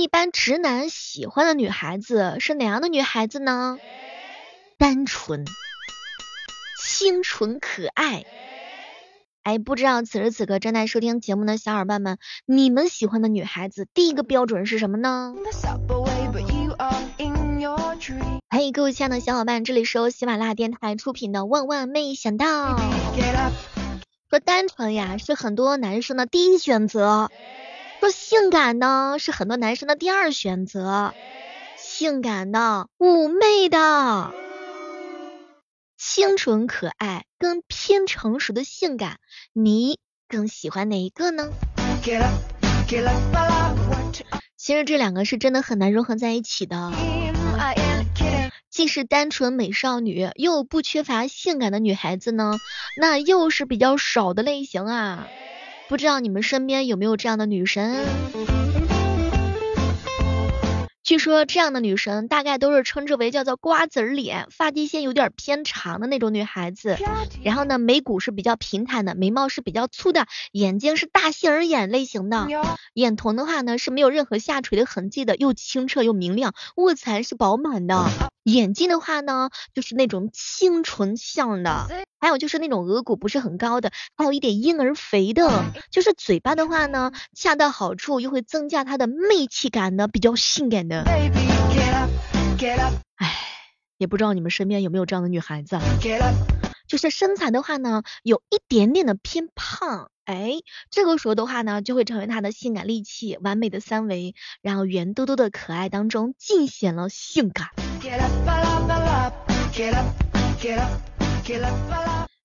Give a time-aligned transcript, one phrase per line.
[0.00, 3.78] 一般直男喜欢的女孩子是哪样的女孩子呢？
[4.78, 5.44] 单纯、
[6.80, 8.24] 清纯、可爱。
[9.42, 15.34] 哎，不知道此时此刻正在收听节目的小伙伴们，你们喜欢的女孩子第一个标准是什么呢？
[18.50, 22.76] 嘿，各位亲爱的小伙伴，这里是由喜马拉雅电台出品的《万万没想到》。
[24.30, 27.28] 说单纯呀，是很多男生的第一选择；
[28.00, 31.14] 说性感呢，是很多男生的第二选择。
[31.76, 34.32] 性感的、妩媚的、
[35.96, 39.18] 清纯可爱跟偏成熟的性感，
[39.52, 41.50] 你更喜欢哪一个呢？
[44.56, 46.92] 其实这两个是真的很难融合在一起的。
[48.70, 52.58] 既是单纯美少女，又不缺乏性感的女孩子呢，
[53.00, 55.26] 那又是比较少的类型啊。
[55.88, 57.96] 不知道你们身边有没有这样的女神？
[61.02, 66.98] 据说这样的女神大概都是称之为叫做瓜子脸，发际线有点偏长的那种女孩子。
[67.42, 72.46] 然后呢，眉骨是比较平坦的，眉毛是比较粗的，眼睛是大杏仁眼类型的，
[72.92, 78.04] 眼瞳的话呢是没有任何下垂的痕迹的，又清澈又明亮，卧蚕是饱满的。
[78.44, 81.86] 眼睛的话呢，就是那种清纯相的，
[82.20, 91.04] 还有就是那种额骨不是很高的，还有一点婴儿肥的， 就是嘴巴的话呢，恰到好处又会增加它的媚气感的，比较性感的。
[93.16, 93.36] 唉，
[93.98, 95.78] 也不知道你们身边有没有这样的女孩子，
[96.88, 100.10] 就是身材的话呢，有一点点的偏胖。
[100.24, 100.54] 哎，
[100.90, 107.68] 这个时候的话呢，就会成为她的性感利器，完美的三维，然后圆嘟嘟的可爱当中尽显了性感。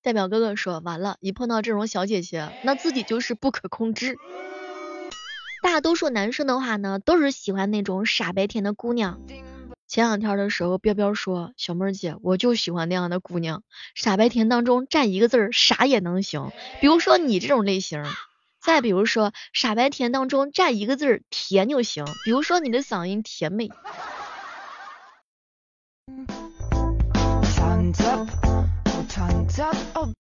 [0.01, 4.17] 代表哥哥说，完了，一碰到这种小姐姐，那自己就是不可控制。
[5.61, 9.19] 大多数男生的话呢，都是喜欢那种傻白甜的姑娘。
[9.87, 16.51] 前两天的时候，彪彪说：“小妹儿姐，我就喜欢那样的姑娘，傻白甜当中占一个字儿，啥也能行。
[16.81, 18.03] 比如说你这种类型，
[18.61, 22.05] 再比如说傻白甜当中占一个字儿，甜就行。
[22.25, 23.69] 比如说你的嗓音甜美。”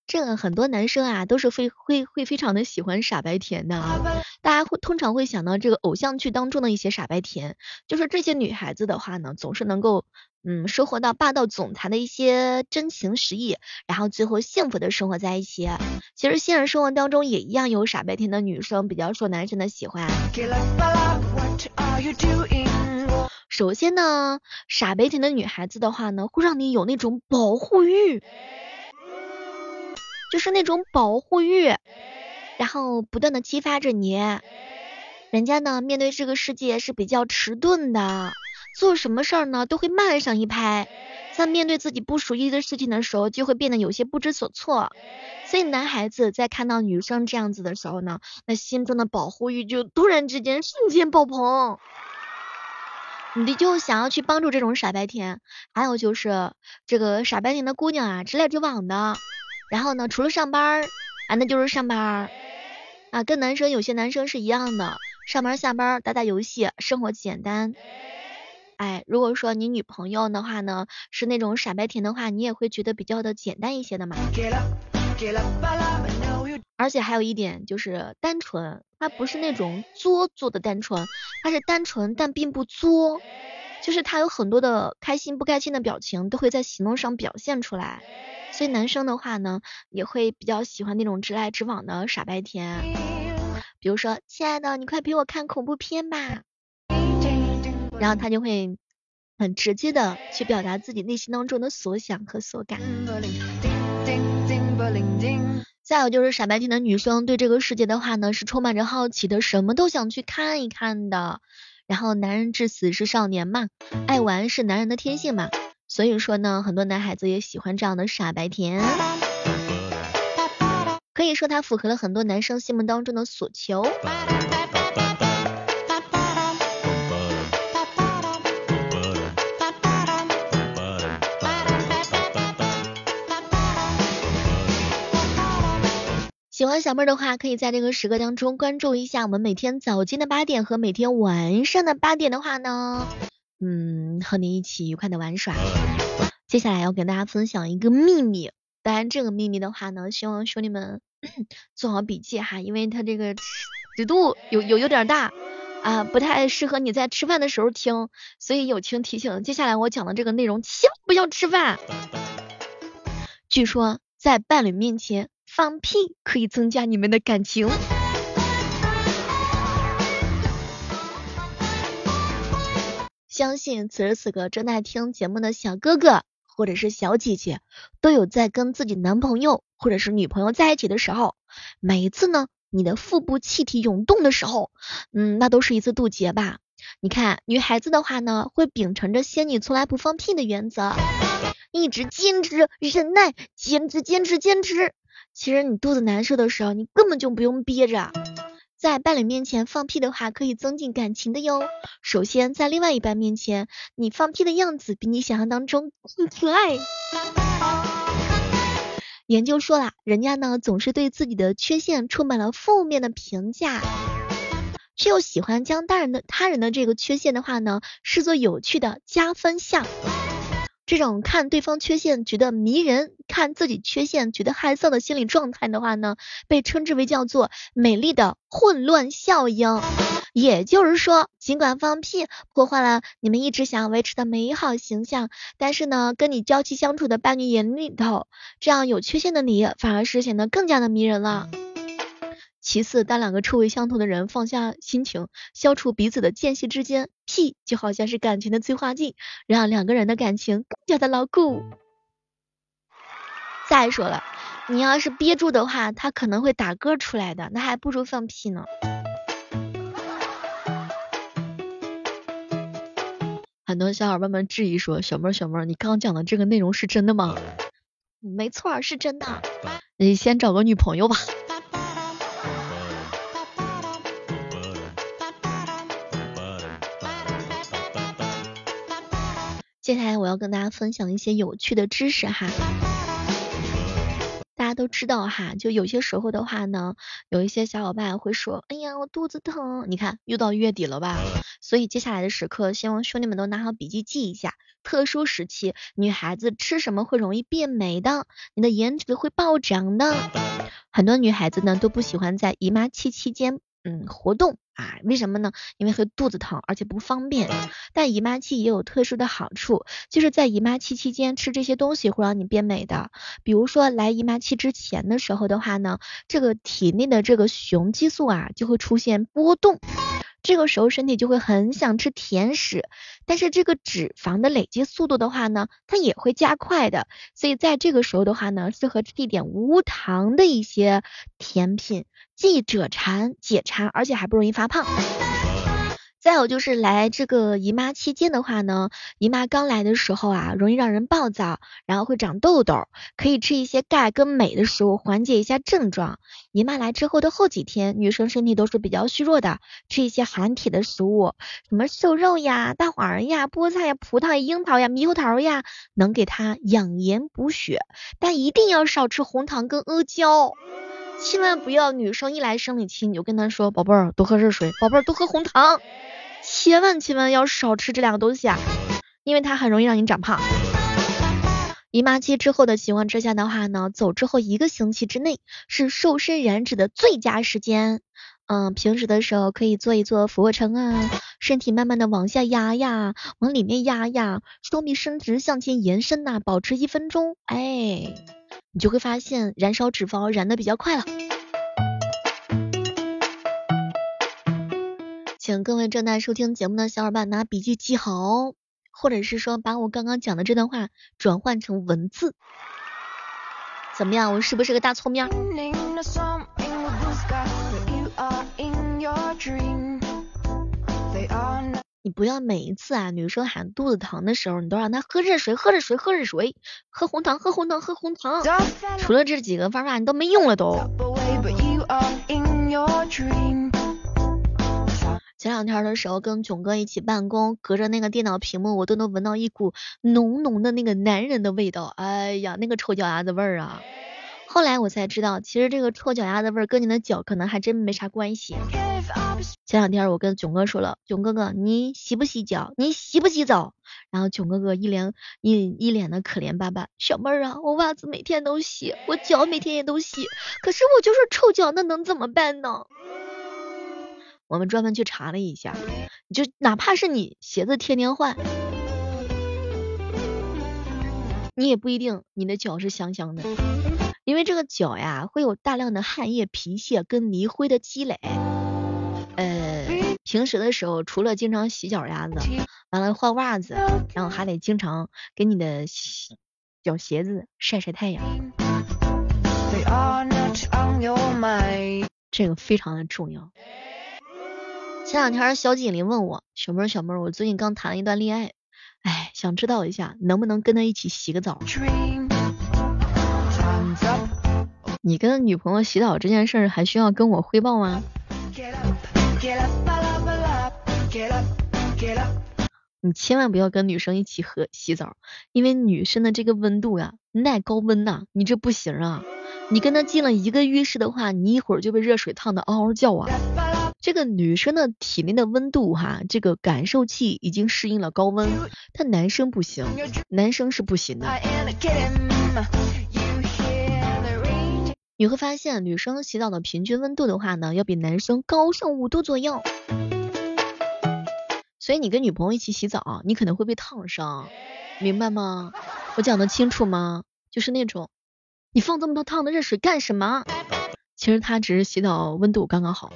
[0.05, 3.99] 这个很多男生啊，都是会会会非常的喜欢傻白甜的啊。
[4.41, 7.55] 大家会通常会想到这个偶像剧当中的一些傻白甜，
[7.87, 10.05] 就是这些女孩子的话呢，总是能够
[10.43, 15.69] 嗯收获到霸道总裁的一些真情实意，然后最后幸福的生活在一起。
[16.15, 20.07] 其实现实生活当中也一样有傻白甜的女生比较受男生的喜欢。
[23.49, 28.21] 首先呢，傻白甜的女孩子的话呢，会让你有那种保护欲。
[30.33, 31.67] 就是那种保护欲，
[32.57, 34.15] 然后不断的激发着你。
[35.29, 38.33] 人家呢，面对这个世界是比较迟钝的，
[38.75, 40.87] 做什么事儿呢都会慢上一拍，
[41.33, 44.91] 在面对自己不熟悉的事情的时候，就会变得有些不知所措。
[45.45, 51.77] 所以男孩子在看到女生这样子的时候呢，那心中的保护欲就突然之间瞬间爆棚，
[53.35, 55.41] 你就想要去帮助这种傻白甜。
[55.75, 56.53] 还有就是
[56.87, 59.15] 这个傻白甜的姑娘啊，直来直往的。
[59.73, 60.83] 然后呢，除了上班
[61.25, 62.29] 啊，那就是上班
[63.09, 67.73] 啊，跟男生有些男生是一样的，上班下班打打游戏，生活简单。
[68.77, 74.19] 哎，如果说你女朋友的话呢，是那种傻白甜的话，你也会觉得比较的简单一些的嘛。
[76.77, 81.07] 而且还有一点就是单纯，她不是那种作作的单纯，
[81.41, 83.23] 她是单纯但并不作，
[83.83, 88.01] 就是他有很多的开心不开心的表情都会在行动上表现出来。
[88.53, 92.83] 所以男生的话呢，也会比较喜欢那种直来直往的傻白甜，
[93.79, 96.43] 比如说，亲爱的，你快陪我看恐怖片吧，
[97.99, 98.77] 然后他就会
[99.39, 102.79] 很直接的去表达自己内心当中的所想和所感。
[105.81, 111.41] 再有就是傻白甜的女生对这个世界的话呢，是充满着好奇的，什么都想去看一看的。
[111.87, 113.67] 然后男人至死是少年嘛，
[114.07, 115.49] 爱玩是男人的天性嘛。
[115.87, 118.81] 所以说呢，很多男孩子也喜欢这样的傻白甜，
[121.13, 123.85] 可以说他符合了很多男生心目当中的所求。
[136.63, 143.05] 喜欢小妹的话，可以在这个时刻当中关注一下我们每天早间的八点和每天晚上的八点的话呢。
[143.59, 145.53] 嗯，和你一起愉快的玩耍。
[146.47, 148.49] 接下来要给大家分享一个秘密，
[148.81, 151.01] 当然这个秘密的话呢，希望兄弟们
[151.75, 153.35] 做好笔记哈，因为它这个
[153.97, 155.33] 尺度有有有点大，
[155.83, 158.07] 啊，不太适合你在吃饭的时候听，
[158.39, 161.77] 所以友情提醒，接下来我讲的这个内容千万不要吃饭。
[163.49, 167.69] 据说在伴侣面前放屁可以增加你们的感情。
[173.27, 177.61] 相信此时此刻正在听节目的小哥哥或者是小姐姐，
[178.01, 181.35] 都有在跟自己男朋友或者是女朋友在一起的时候，
[181.79, 182.47] 每一次呢。
[182.75, 184.71] 你的腹部气体涌动的时候，
[185.11, 186.57] 嗯，那都是一次渡劫吧？
[186.99, 190.95] 你看，女孩子的话呢，会秉承着仙女从来不放屁的原则，
[191.71, 194.91] 一直坚持忍耐，坚持坚持坚持。
[195.33, 198.11] 其实你肚子难受的时候，你根本就不用憋着，
[198.77, 201.63] 在伴侣面前放屁的话，可以增进感情的哟。
[202.01, 206.77] 首先，在另外一半面前，你放屁的样子比你想象当中更可爱。
[209.25, 213.81] 研究说了，人家呢总是对自己的缺陷充满了负面的评价，
[214.95, 219.87] 却又喜欢将大人的他人的这个缺陷的话呢视作有趣的加分项。
[220.85, 229.81] 这种看对方缺陷觉得迷人，看自己缺陷觉得害臊的心理状态的话呢，被称之为叫做美丽的混乱效应。
[230.33, 238.27] 也就是说，尽管放屁破坏了你们一直想要维持的美好形象，但是呢，跟你朝夕相处的伴侣眼里头，
[238.59, 241.49] 这样有缺陷的你反而是显得更加的迷人了。
[242.63, 251.61] 其次，当两个臭味相投的人放下心情，消除彼此的间隙之间，屁就好像是感情的催化剂，让两个人的感情更加的牢固。
[253.69, 254.23] 再说了，
[254.69, 258.63] 你要是憋住的话，他可能会打嗝出来的，那还不如放屁呢。
[263.65, 267.35] 很多小伙伴们质疑说：“小妹儿，小妹儿，你刚讲的这个内容是真的吗？”
[268.21, 269.41] 没错，是真的。
[269.97, 271.17] 你先找个女朋友吧。
[279.93, 282.49] 接下来我要跟大家分享一些有趣的知识哈。
[284.55, 286.95] 大家都知道哈，就有些时候的话呢，
[287.29, 289.85] 有一些小伙伴会说，哎呀，我肚子疼。
[289.87, 291.19] 你看，又到月底了吧？
[291.61, 294.55] 所以接下来的时刻，希望兄弟们都拿好笔记记一下。
[294.81, 298.25] 特殊时期，女孩子吃什么会容易变美的？
[298.55, 300.17] 你的颜值会暴涨的。
[300.91, 303.59] 很多女孩子呢都不喜欢在姨妈期期间。
[303.83, 305.51] 嗯，活动啊，为什么呢？
[305.77, 307.49] 因为会肚子疼，而且不方便。
[307.93, 313.11] 但姨妈期也有特殊的好处，就是在姨妈期期间吃这些东西会让你变美的。
[313.43, 319.79] 比如说来姨妈期之前的时候的话呢，这个体内的这个雄激素啊就会出现波动。
[320.43, 322.83] 这个时候身体就会很想吃甜食，
[323.25, 331.01] 但是这个脂肪的累积速度的话呢，它也会加快的，所以在这个时候的话呢，适合吃一点无糖的一些
[331.37, 332.03] 甜品，
[332.35, 334.85] 既解馋解馋，而且还不容易发胖。
[336.23, 342.87] 再有就是来这个姨妈期间的话呢，姨妈刚来的时候啊，容易让人暴躁，然后会长痘痘，
[343.17, 346.19] 可以吃一些钙跟镁的食物缓解一下症状。
[346.53, 349.59] 姨妈来之后的后几天，女生身体都是比较虚弱的，
[349.89, 351.33] 吃一些含铁的食物，
[351.67, 357.81] 什么瘦肉呀、大黄呀、菠菜呀、葡萄呀、樱桃呀、猕猴桃呀，能给它养颜补血，
[358.19, 360.53] 但一定要少吃红糖跟阿胶。
[361.23, 365.79] 千万不要女生一来生理期你就跟她说，宝贝儿多喝热水，宝贝儿多喝红糖。
[366.43, 368.59] 千万千万要少吃这两个东西啊，
[369.23, 370.41] 因为它很容易让你长胖。
[371.91, 378.01] 姨妈期之后的情况之下的话呢，走之后一个星期之内是瘦身燃脂的最佳时间。
[378.45, 381.09] 嗯，平时的时候可以做一做俯卧撑啊，
[381.39, 388.13] 身体慢慢的往下压呀，往里面压呀，双臂伸直向前延伸呐，保持一分钟，哎，
[388.75, 391.05] 你就会发现燃烧脂肪燃的比较快了。
[395.37, 398.55] 请各位正在收听节目的小伙伴拿笔记记好哦，
[398.89, 400.89] 或者是说把我刚刚讲的这段话
[401.19, 402.33] 转换成文字，
[403.95, 404.33] 怎么样？
[404.33, 405.29] 我是不是个大聪明？
[412.05, 416.53] 你不要每一次啊，女生喊肚子疼的时候，你都让她喝热水，喝热水，喝热水，
[416.89, 418.43] 喝红糖，喝红糖，喝红糖。
[418.97, 420.75] 除了这几个方法，你都没用了都。
[425.37, 431.85] 前两天的时候跟囧哥一起办公，隔着那个电脑屏幕，我都能闻到一股浓浓的那个男人的味道。
[431.95, 433.81] 哎呀，那个臭脚丫子味儿啊！
[434.45, 438.57] 后来我才知道，其实这个臭脚丫子味儿跟你的脚可能还真没啥关系。
[439.65, 442.73] 前两天我跟囧哥说了，囧哥哥，你洗不洗脚？
[442.77, 443.73] 你洗不洗澡？
[444.11, 450.25] 然后囧哥哥一脸一一脸的可怜巴巴，小妹儿啊，我袜子每天都洗，我脚每天也都洗，
[450.61, 452.85] 可是我就是臭脚，那能怎么办呢？
[454.47, 455.75] 我们专门去查了一下，
[456.33, 458.37] 就哪怕是你鞋子天天换，
[461.55, 463.43] 你也不一定你的脚是香香的，
[464.23, 468.19] 因为这个脚呀会有大量的汗液、皮屑跟泥灰的积累。
[470.23, 472.35] 呃，平时的时候除了经常洗脚丫子，
[472.89, 473.75] 完了换袜子，
[474.13, 475.85] 然后还得经常给你的
[476.81, 478.23] 脚鞋子晒晒太阳。
[482.31, 483.51] 这个非常的重要。
[485.05, 488.53] 前两天小锦麟问我，小妹儿小妹儿，我最近刚谈了一段恋爱，
[489.03, 491.59] 哎，想知道一下能不能跟他一起洗个澡。
[495.01, 498.01] 你跟女朋友洗澡这件事还需要跟我汇报吗？
[503.01, 505.15] 你千万不要跟女生一起喝洗澡，
[505.51, 509.23] 因为女生的这个温度呀，耐高温呐，你这不行啊。
[509.69, 513.29] 你跟她进了一个浴室的话，你一会儿就被热水烫的嗷嗷叫啊。
[513.99, 518.49] 这个女生的体内的温度哈，这个感受器已经适应了高温，
[518.93, 519.85] 但男生不行，
[520.29, 521.27] 男生是不行的。
[525.15, 529.61] 你会发现，女生洗澡的平均温度的话呢，要比男生高上五度左右。
[531.85, 534.47] 所以你跟女朋友一起洗澡，你可能会被烫伤，
[535.01, 535.73] 明白吗？
[536.15, 537.25] 我讲的清楚吗？
[537.51, 538.09] 就是那种。
[538.71, 540.45] 你放这么多烫的热水干什么？
[541.17, 543.11] 其实他只是洗澡温度刚刚好。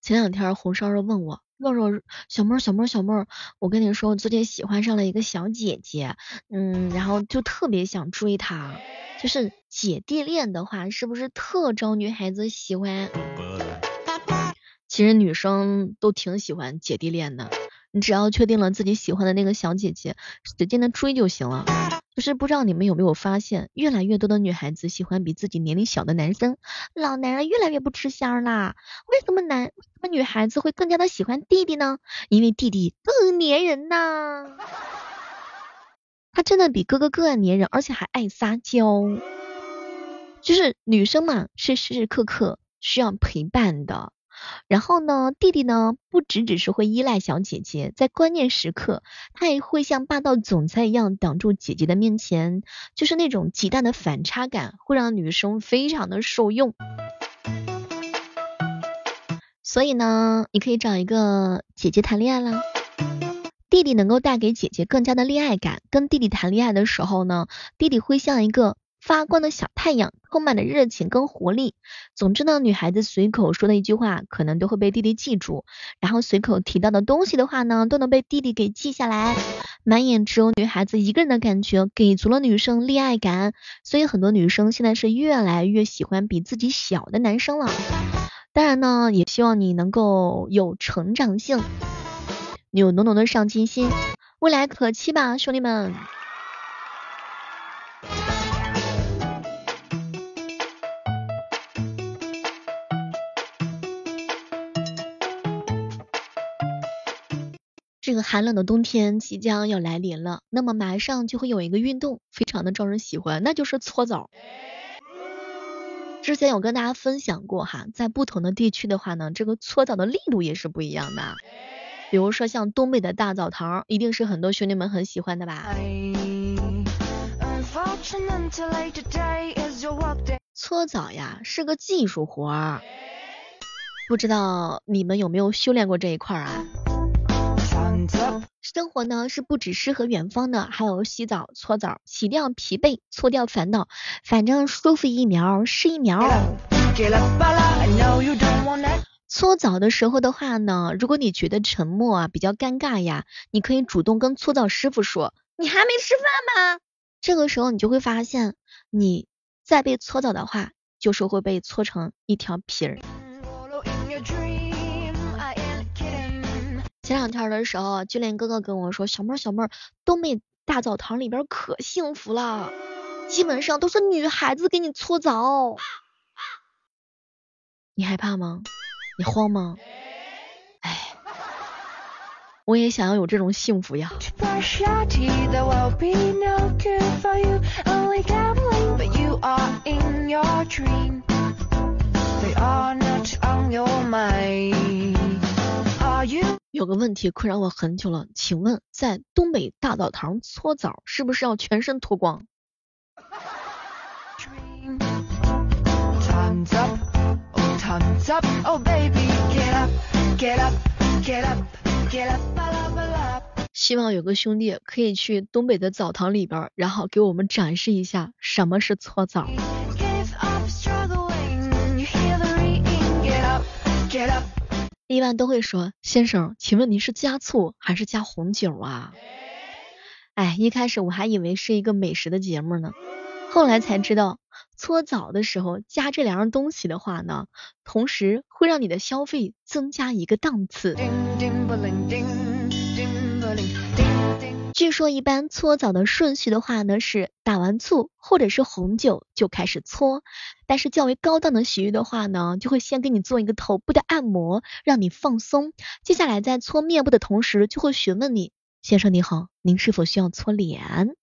[0.00, 3.26] 前两天红烧肉问我，肉肉小妹儿小妹儿小妹儿，
[3.58, 6.16] 我跟你说我最近喜欢上了一个小姐姐，
[6.50, 8.78] 嗯，然后就特别想追她，
[9.22, 13.10] 就是姐弟恋的话，是不是特招女孩子喜欢？
[14.86, 17.50] 其实女生都挺喜欢姐弟恋的，
[17.90, 21.64] 你只要确定了自己喜欢的那个小姐姐，使劲的追就行了。
[22.16, 26.56] 就是不知道你们有没有发现，越来越多的女孩子喜欢比自己年龄小的男生，
[26.94, 28.74] 老男人越来越不吃香啦。
[29.06, 31.98] 为什么男为什么女孩子会更加的喜欢弟弟呢？
[32.30, 34.56] 因为弟弟更粘人呐，
[36.32, 39.02] 他真的比哥哥更爱粘人，而且还爱撒娇。
[40.40, 44.14] 就是女生嘛，是时时刻刻需要陪伴的。
[44.68, 49.02] 然后呢，弟弟呢不只只是会依赖小姐姐，在关键时刻，
[49.32, 52.62] 他也会像霸道总裁一样挡住姐姐的面前，
[52.94, 56.74] 就是那种极大的反差感，会让女生非常的受用。
[59.62, 62.60] 所以呢，你可以找一个姐姐谈恋爱啦，
[63.68, 65.82] 弟弟能够带给姐姐更加的恋爱感。
[65.90, 67.46] 跟弟弟谈恋爱的时候呢，
[67.78, 68.76] 弟弟会像一个。
[69.06, 71.76] 发光的小太阳，充满了热情跟活力。
[72.16, 75.64] 总之呢，女孩子随口说的一句话，可能都会被弟弟记住。
[76.00, 79.36] 然后随口提到的东西的话呢，都能被弟弟给记下来。
[79.84, 83.52] 满眼只有女孩子一个人的感觉，给足了女生恋爱感。
[83.84, 87.70] 所以很多女生现在是越来越喜欢比自己小的男生了。
[88.52, 91.62] 当然呢，也希望你能够有成长性，
[92.72, 93.88] 有浓浓的上进心，
[94.40, 95.94] 未来可期吧，兄弟们。
[108.06, 114.30] 这个寒冷的冬天即将要来临了，那么马上就会有一个运动，非常的招人喜欢，那就是搓澡。
[116.22, 121.34] 之前有跟大家分享过哈，在不同的地区的话呢，这个搓澡的力度也是不一样的。
[122.12, 125.74] 比如说像东北的大澡堂，一定是很多兄弟们很喜欢的吧？
[130.54, 132.82] 搓澡呀是个技术活儿，
[134.08, 136.64] 不知道你们有没有修炼过这一块啊？
[138.60, 143.88] 生活呢是不只诗和远方的，还有洗澡、搓澡，洗掉疲惫，搓掉烦恼，
[144.24, 146.20] 反正舒服一秒是一秒。
[149.28, 156.24] 搓澡的时候的话呢，如果你觉得沉默啊比较尴尬呀，你可以主动跟搓澡师傅说，你还没吃饭
[156.74, 156.80] 吗？
[157.20, 158.54] 这个时候你就会发现，
[158.90, 159.26] 你
[159.64, 162.98] 再被搓澡的话，就是会被搓成一条皮儿。
[167.06, 169.70] 前两天的时候，就连哥哥跟我说，小妹儿小妹儿，
[170.04, 172.72] 东北大澡堂里边可幸福了，
[173.28, 175.76] 基本上都是女孩子给你搓澡，
[177.94, 178.62] 你害怕吗？
[179.20, 179.76] 你慌吗？
[180.80, 180.98] 哎，
[182.64, 184.10] 我也想要有这种幸福呀。
[196.76, 202.44] 有有个问题困扰我很久了，请问在东北大澡堂搓澡是不是要全身脱光？
[213.72, 219.48] 希望有个兄弟可以去东北的澡堂里边，然后给我们展示一下什么是搓澡。
[225.08, 229.12] 一般都会说，先生，请问您是加醋还是加红酒啊？
[230.34, 232.90] 哎，一开始我还以为是一个美食的节目呢，
[233.50, 234.38] 后来才知道，
[234.76, 237.46] 搓澡的时候加这两样东西的话呢，
[237.84, 240.94] 同时会让你的消费增加一个档次。
[240.94, 241.08] 叮
[241.38, 242.26] 叮不灵叮
[242.96, 243.64] 叮不灵
[243.96, 244.15] 叮
[244.76, 250.22] 据说一般搓澡的顺序的话呢是打完醋或者是红酒就开始搓，
[250.66, 255.72] 但是较为高档的洗浴的话呢，就会先给你做一个头部的按摩，让你放松。
[256.02, 258.52] 接下来在搓面部的同时，就会询问你，
[258.82, 261.16] 先生你好，您是否需要搓脸？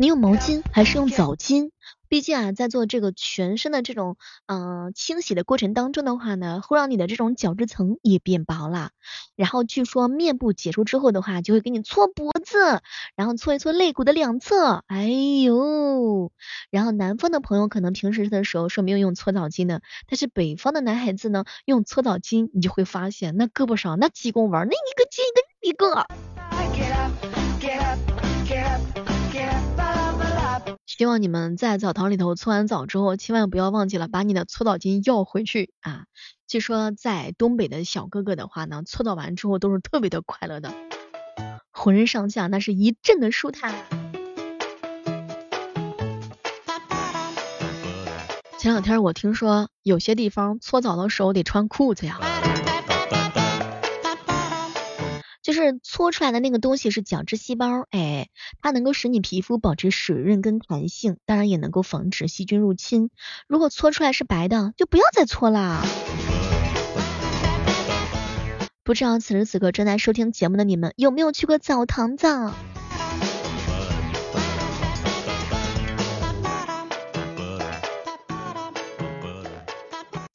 [0.00, 1.72] 你用毛巾还是用澡巾？
[2.08, 4.16] 毕竟啊，在做这个全身的这种
[4.46, 8.92] 嗯清洗的过程当中的话呢，会让你的这种角质层也变薄了。
[9.36, 12.80] 然后据说面部解除之后的话，就会给你搓脖子，
[13.14, 14.82] 然后搓一搓肋骨的两侧。
[14.86, 15.04] 哎
[15.44, 16.32] 呦，
[16.70, 25.20] 然后南方的朋友可能平时的时候是没有用搓澡巾的，但是北方的男孩子呢，用搓澡巾，你就会发现那胳膊上那鸡公纹，那一个接
[25.68, 26.06] 一个一个。
[31.00, 36.04] 希望你们在澡堂里头搓完澡之后，千万不要忘记了把你的搓澡巾要回去啊！
[36.46, 40.74] 据说在东北的小哥哥的话呢，搓澡完之后都是特别的快乐的，
[41.72, 43.74] 浑身上下那是一阵的舒坦。
[48.58, 52.20] 前两天我听说有些地方搓澡的时候得穿裤子呀。
[55.60, 58.28] 是搓出来的那个东西是角质细胞，哎，
[58.62, 63.10] 它能够使你皮肤保持水润跟弹性，当然也能够防止细菌入侵。
[63.46, 65.84] 如果搓出来是白的，就不要再搓啦。
[68.82, 72.26] 不知道此时此刻正在收听节目的你们有没有去过澡堂子？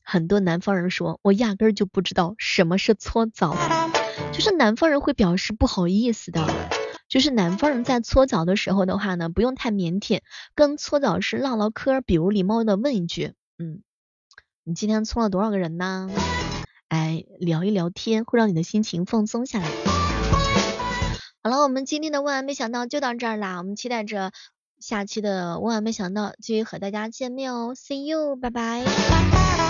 [0.04, 3.58] 很多南方人说，我压根就不知道什么是搓澡。
[4.36, 6.46] 就是南方人会表示不好意思的，
[7.08, 10.20] 就是南方人在搓澡的时候的话呢，不用太腼腆，
[10.56, 13.82] 跟搓澡师唠唠嗑，比如礼貌的问一句，嗯，
[14.66, 16.10] 你今天搓了多少个人呢？
[16.90, 19.70] 哎，聊一聊天，会让你的心情放松下来。
[21.42, 24.34] 好了，我们今天的万万没想到就到这儿啦，我们期待着
[24.82, 29.65] 下期的万万没想到继续和大家见面哦，See you，拜拜。